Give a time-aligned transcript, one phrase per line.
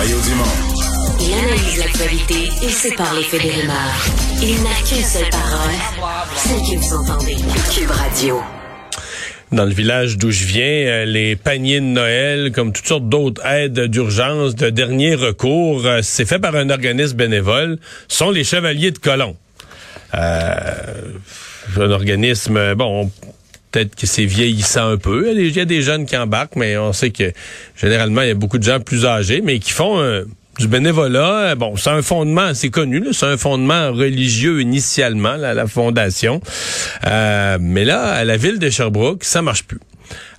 [0.00, 0.44] Mario Dumont.
[1.20, 4.06] Il analyse l'actualité et sépare les faits des rumeurs.
[4.40, 7.36] Il n'a qu'une seule parole, celle que vous entendez.
[7.74, 8.40] Cube Radio.
[9.52, 13.44] Dans le village d'où je viens, euh, les paniers de Noël, comme toutes sortes d'autres
[13.44, 18.92] aides d'urgence, de dernier recours, euh, c'est fait par un organisme bénévole, sont les Chevaliers
[18.92, 19.36] de Colomb.
[20.14, 20.60] Euh,
[21.76, 23.10] un organisme, bon,
[23.70, 25.32] peut-être que c'est vieillissant un peu.
[25.34, 27.32] Il y a des- jeunes qui embarquent, mais on sait que
[27.76, 30.24] généralement, il y a beaucoup de gens plus âgés, mais qui font euh,
[30.58, 31.50] du bénévolat.
[31.50, 36.40] Euh, Bon, c'est un fondement, c'est connu, c'est un fondement religieux initialement, la fondation.
[37.06, 39.78] Euh, mais là, à la ville de Sherbrooke, ça marche plus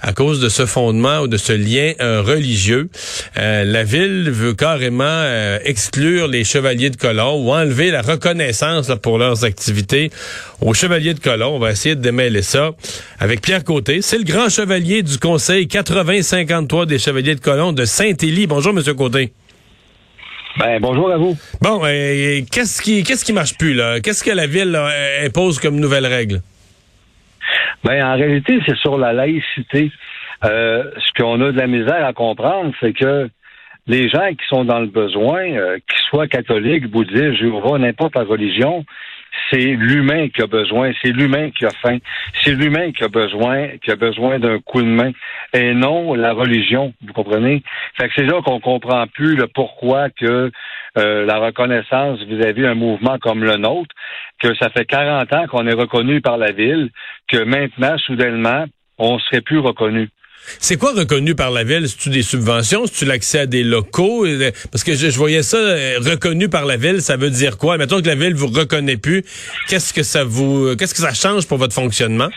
[0.01, 2.89] à cause de ce fondement ou de ce lien euh, religieux.
[3.37, 8.89] Euh, la ville veut carrément euh, exclure les chevaliers de colon ou enlever la reconnaissance
[8.89, 10.11] là, pour leurs activités
[10.59, 11.55] aux chevaliers de colon.
[11.55, 12.71] On va essayer de démêler ça
[13.19, 14.01] avec Pierre Côté.
[14.01, 18.47] C'est le grand chevalier du conseil 80-53 des chevaliers de colon de Saint-Élie.
[18.47, 19.31] Bonjour, Monsieur Côté.
[20.59, 21.37] Ben, bonjour à vous.
[21.61, 24.01] Bon, qu'est-ce qui qu'est-ce qui marche plus là?
[24.01, 24.89] Qu'est-ce que la ville là,
[25.23, 26.41] impose comme nouvelle règle?
[27.83, 29.91] Ben, en réalité, c'est sur la laïcité.
[30.43, 33.29] Euh, ce qu'on a de la misère à comprendre, c'est que
[33.87, 35.77] les gens qui sont dans le besoin, euh,
[36.09, 38.85] soient catholiques, bouddhistes, Jéhovah, n'importe la religion,
[39.49, 41.97] c'est l'humain qui a besoin, c'est l'humain qui a faim,
[42.43, 45.11] c'est l'humain qui a besoin, qui a besoin d'un coup de main,
[45.53, 47.63] et non la religion, vous comprenez?
[47.97, 50.51] Fait que c'est là qu'on comprend plus le pourquoi que
[50.97, 53.95] euh, la reconnaissance vis-à-vis un mouvement comme le nôtre,
[54.41, 56.89] que ça fait 40 ans qu'on est reconnu par la ville,
[57.29, 58.65] que maintenant, soudainement,
[58.97, 60.09] on serait plus reconnu.
[60.59, 61.87] C'est quoi reconnu par la ville?
[61.87, 62.85] C'est-tu des subventions?
[62.87, 64.25] C'est-tu l'accès à des locaux?
[64.71, 67.77] Parce que je, je voyais ça, euh, reconnu par la ville, ça veut dire quoi?
[67.77, 69.23] Mettons que la ville vous reconnaît plus.
[69.67, 72.29] Qu'est-ce que ça vous, qu'est-ce que ça change pour votre fonctionnement?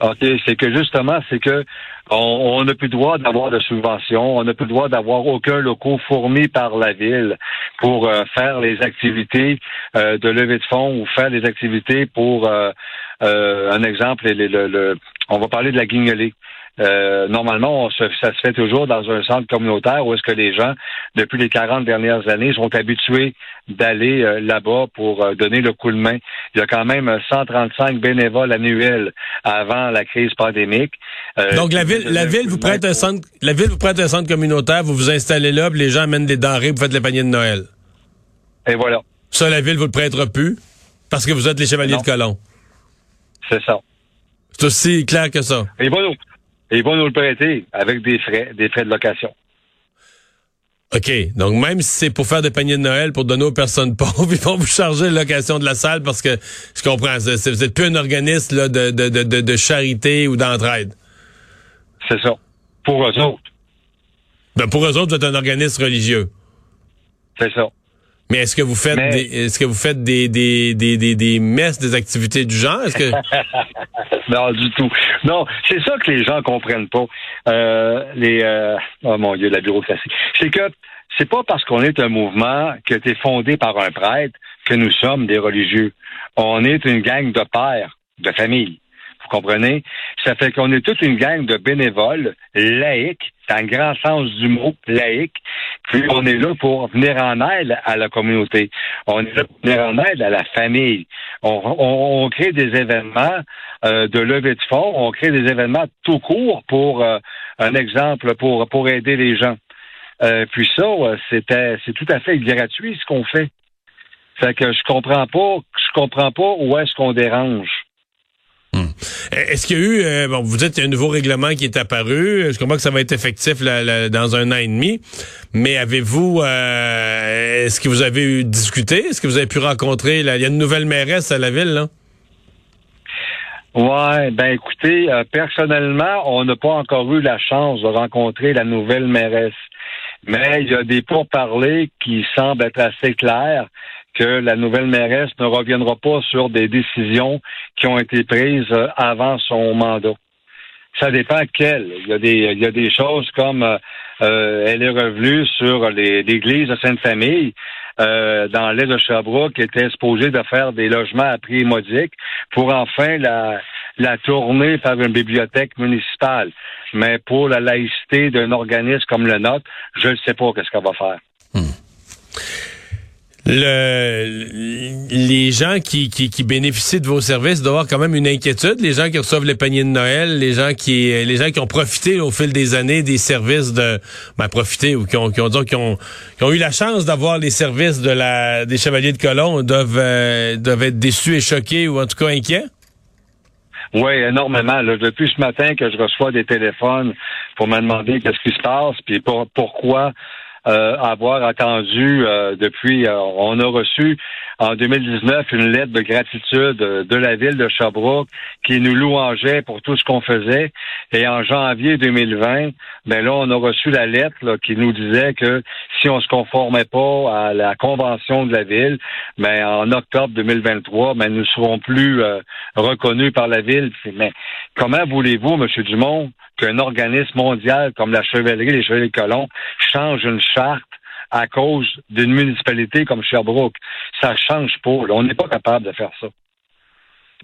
[0.00, 1.64] OK, c'est que justement, c'est que
[2.10, 5.58] on n'a plus le droit d'avoir de subventions, on n'a plus le droit d'avoir aucun
[5.58, 7.36] locaux fourni par la ville
[7.78, 9.58] pour euh, faire les activités
[9.96, 12.72] euh, de levée de fonds ou faire les activités pour euh,
[13.22, 14.26] euh, un exemple,
[15.28, 16.34] on va parler de la guignolée.
[16.78, 20.32] Euh, normalement, on se- ça se fait toujours dans un centre communautaire où est-ce que
[20.32, 20.72] les gens,
[21.16, 23.34] depuis les 40 dernières années, sont habitués
[23.68, 26.16] d'aller euh, là-bas pour euh, donner le coup de main.
[26.54, 29.12] Il y a quand même 135 bénévoles annuels
[29.44, 30.94] avant la crise pandémique.
[31.38, 34.08] Euh, Donc la ville, la ville vous prête un centre, la ville vous prête un
[34.08, 37.00] centre communautaire, vous vous installez là, puis les gens amènent des denrées, vous faites les
[37.02, 37.64] paniers de Noël.
[38.66, 39.00] Et voilà,
[39.30, 40.56] Ça, la ville vous le prêtera plus
[41.10, 42.00] parce que vous êtes les chevaliers Non.
[42.00, 42.38] de colon.
[43.50, 43.78] c'est ça.
[44.52, 45.66] C'est aussi clair que ça.
[45.78, 45.96] Et nous,
[46.70, 49.34] et ils vont nous le prêter avec des frais, des frais de location.
[50.94, 51.10] OK.
[51.36, 54.28] Donc, même si c'est pour faire des paniers de Noël pour donner aux personnes pauvres,
[54.32, 56.36] ils vont vous charger la location de la salle parce que
[56.74, 57.16] je comprends.
[57.18, 60.94] Vous êtes plus un organisme là, de, de, de, de, de charité ou d'entraide.
[62.08, 62.34] C'est ça.
[62.84, 63.42] Pour eux autres,
[64.56, 66.28] Ben, pour eux autres, vous êtes un organisme religieux.
[67.38, 67.68] c'est ça.
[68.30, 71.14] Mais est-ce que vous faites Mais- des est-ce que vous faites des, des, des, des,
[71.16, 72.80] des messes, des activités du genre?
[72.82, 73.10] Est-ce que
[74.28, 74.88] Non, du tout.
[75.24, 77.04] Non, c'est ça que les gens comprennent pas.
[77.48, 80.08] Euh, les, euh, oh mon Dieu, la bureaucratie.
[80.38, 80.70] C'est que
[81.18, 84.74] c'est pas parce qu'on est un mouvement qui a été fondé par un prêtre que
[84.74, 85.92] nous sommes des religieux.
[86.36, 88.78] On est une gang de pères, de familles.
[89.22, 89.82] Vous comprenez?
[90.24, 94.48] Ça fait qu'on est toute une gang de bénévoles laïcs, dans le grand sens du
[94.48, 95.36] mot laïque.
[95.90, 98.70] Puis on est là pour venir en aide à la communauté.
[99.06, 101.06] On est là pour venir en aide à la famille.
[101.42, 103.38] On, on- on crée des événements
[103.84, 104.92] euh, de levée de fonds.
[104.94, 107.18] On crée des événements tout court pour euh,
[107.58, 109.56] un exemple pour pour aider les gens.
[110.22, 110.84] Euh, puis ça,
[111.30, 113.48] c'était c'est tout à fait gratuit ce qu'on fait.
[114.38, 117.79] Fait que je comprends pas, je comprends pas où est-ce qu'on dérange.
[119.32, 121.50] Est-ce qu'il y a eu, euh, bon, vous dites qu'il y a un nouveau règlement
[121.50, 122.52] qui est apparu.
[122.52, 125.00] Je comprends que ça va être effectif dans un an et demi.
[125.52, 129.06] Mais avez-vous, euh, est-ce que vous avez eu discuté?
[129.06, 131.50] Est-ce que vous avez pu rencontrer, là, il y a une nouvelle mairesse à la
[131.50, 131.86] ville, là?
[133.72, 138.64] Ouais, ben écoutez, euh, personnellement, on n'a pas encore eu la chance de rencontrer la
[138.64, 139.54] nouvelle mairesse.
[140.26, 143.68] Mais il y a des pourparlers qui semblent être assez clairs
[144.14, 147.40] que la nouvelle mairesse ne reviendra pas sur des décisions
[147.76, 150.14] qui ont été prises euh, avant son mandat.
[150.98, 151.90] Ça dépend quelles.
[152.00, 155.88] Il y a des, il y a des choses comme euh, elle est revenue sur
[155.90, 157.54] l'église de Sainte-Famille.
[158.00, 162.12] Euh, dans l'est de Sherbrooke qui était supposé de faire des logements à prix modique
[162.50, 163.60] pour enfin la,
[163.98, 166.50] la tourner par une bibliothèque municipale.
[166.94, 169.64] Mais pour la laïcité d'un organisme comme le nôtre,
[169.96, 171.18] je ne sais pas qu'est-ce qu'elle va faire.
[171.54, 172.69] Hmm
[173.50, 178.28] le, les gens qui, qui, qui, bénéficient de vos services doivent avoir quand même une
[178.28, 178.80] inquiétude.
[178.80, 181.66] Les gens qui reçoivent les paniers de Noël, les gens qui les gens qui ont
[181.66, 183.98] profité au fil des années des services de
[184.38, 185.96] ben, profiter ou qui ont qui ont, qui ont,
[186.38, 189.98] qui ont eu la chance d'avoir les services de la des chevaliers de colon doivent
[189.98, 192.64] euh, doivent être déçus et choqués ou en tout cas inquiets?
[193.92, 194.82] Oui, énormément.
[194.84, 197.12] Depuis ce matin que je reçois des téléphones
[197.56, 199.20] pour me demander qu'est-ce qui se passe, puis
[199.54, 200.12] pourquoi
[200.66, 203.06] euh, avoir attendu euh, depuis.
[203.06, 204.18] Euh, on a reçu
[204.60, 208.28] en 2019 une lettre de gratitude de la ville de Sherbrooke
[208.62, 210.70] qui nous louangeait pour tout ce qu'on faisait.
[211.12, 212.70] Et en janvier 2020,
[213.06, 215.62] ben là, on a reçu la lettre qui nous disait que
[216.00, 218.98] si on se conformait pas à la convention de la ville,
[219.38, 222.22] ben en octobre 2023, ben nous serons plus
[222.76, 223.90] reconnus par la ville.
[224.14, 224.30] Mais
[224.76, 229.48] comment voulez-vous, Monsieur Dumont, qu'un organisme mondial comme la Chevalerie, les Chevaliers Colons,
[229.78, 230.84] change une charte
[231.30, 233.76] à cause d'une municipalité comme Sherbrooke.
[234.20, 234.90] Ça change pas.
[234.90, 236.28] On n'est pas capable de faire ça.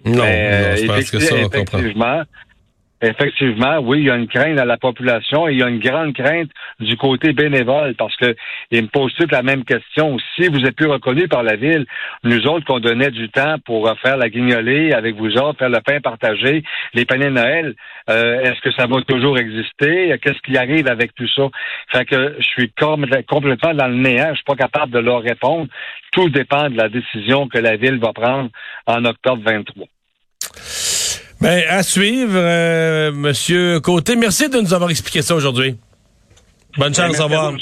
[0.05, 1.49] Non, je pense que ça, on
[2.99, 5.79] Effectivement, oui, il y a une crainte à la population et il y a une
[5.79, 6.49] grande crainte
[6.79, 8.35] du côté bénévole parce que
[8.71, 10.17] il me pose toute la même question.
[10.35, 11.85] Si vous êtes plus reconnu par la ville,
[12.23, 15.79] nous autres qu'on donnait du temps pour faire la guignolée avec vous autres, faire le
[15.81, 16.63] pain partagé,
[16.95, 17.75] les paniers de Noël,
[18.09, 20.17] euh, est-ce que ça va toujours exister?
[20.19, 21.43] Qu'est-ce qui arrive avec tout ça?
[21.91, 22.71] Fait que je suis
[23.27, 25.67] complètement dans le néant, je suis pas capable de leur répondre.
[26.13, 28.49] Tout dépend de la décision que la ville va prendre
[28.87, 29.85] en octobre 23.
[31.39, 34.15] Ben, à suivre, euh, Monsieur Côté.
[34.15, 35.77] Merci de nous avoir expliqué ça aujourd'hui.
[36.77, 37.53] Bonne chance, au revoir.